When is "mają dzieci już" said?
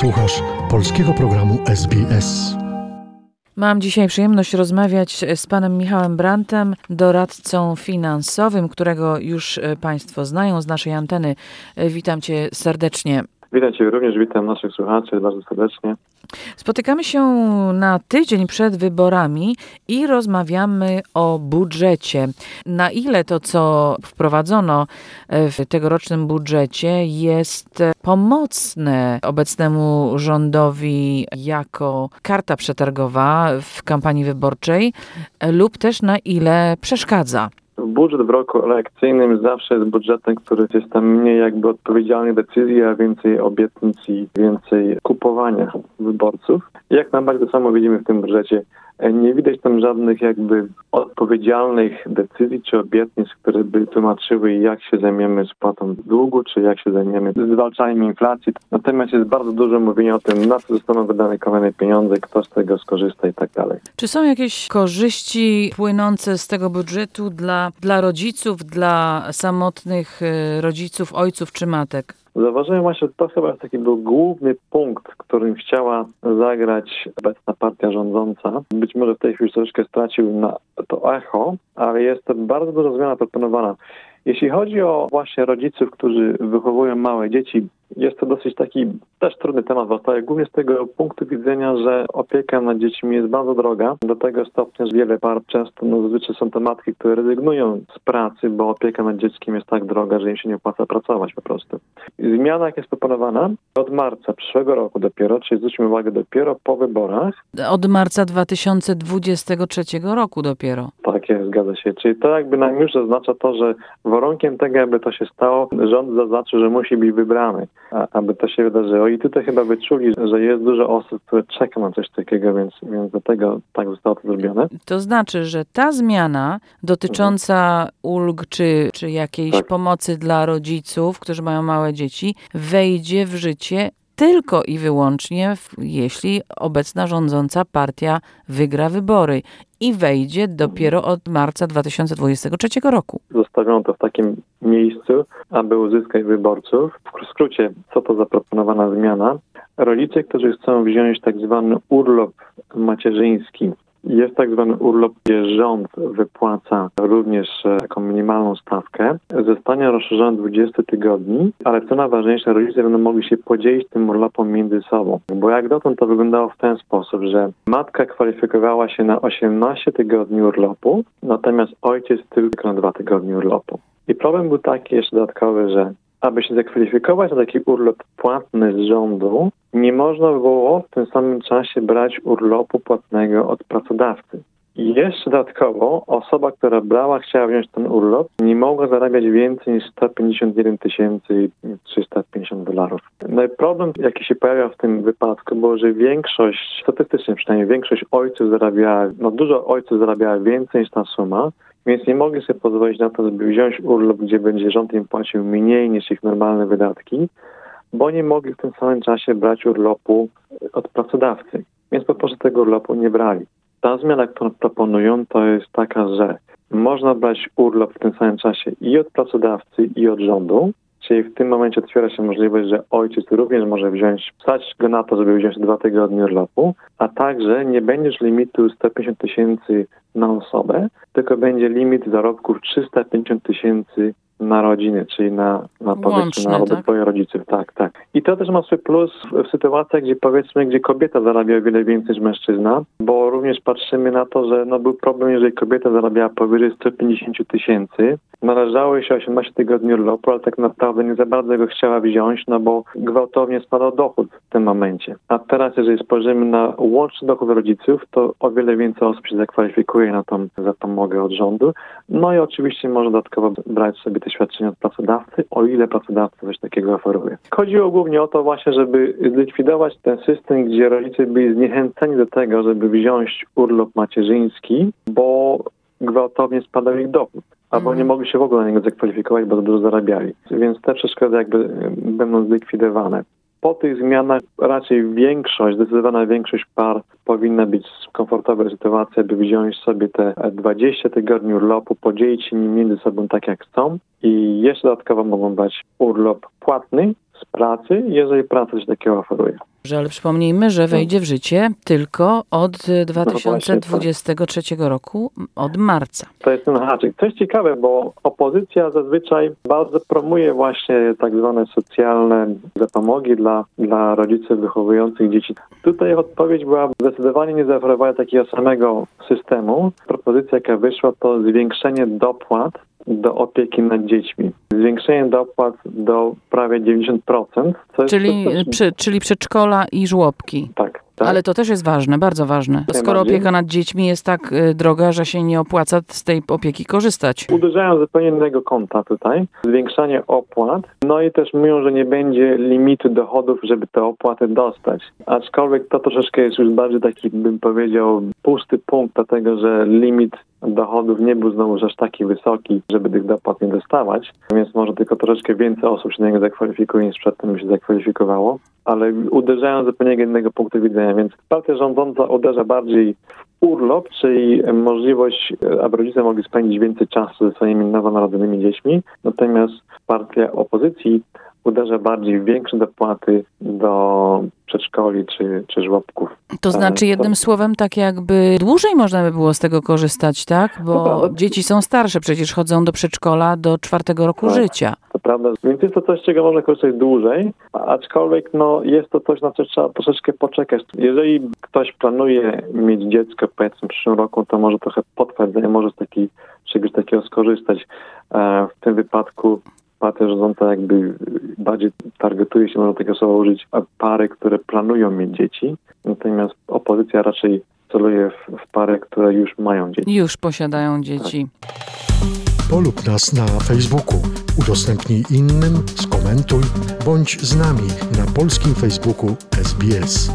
409.58-410.36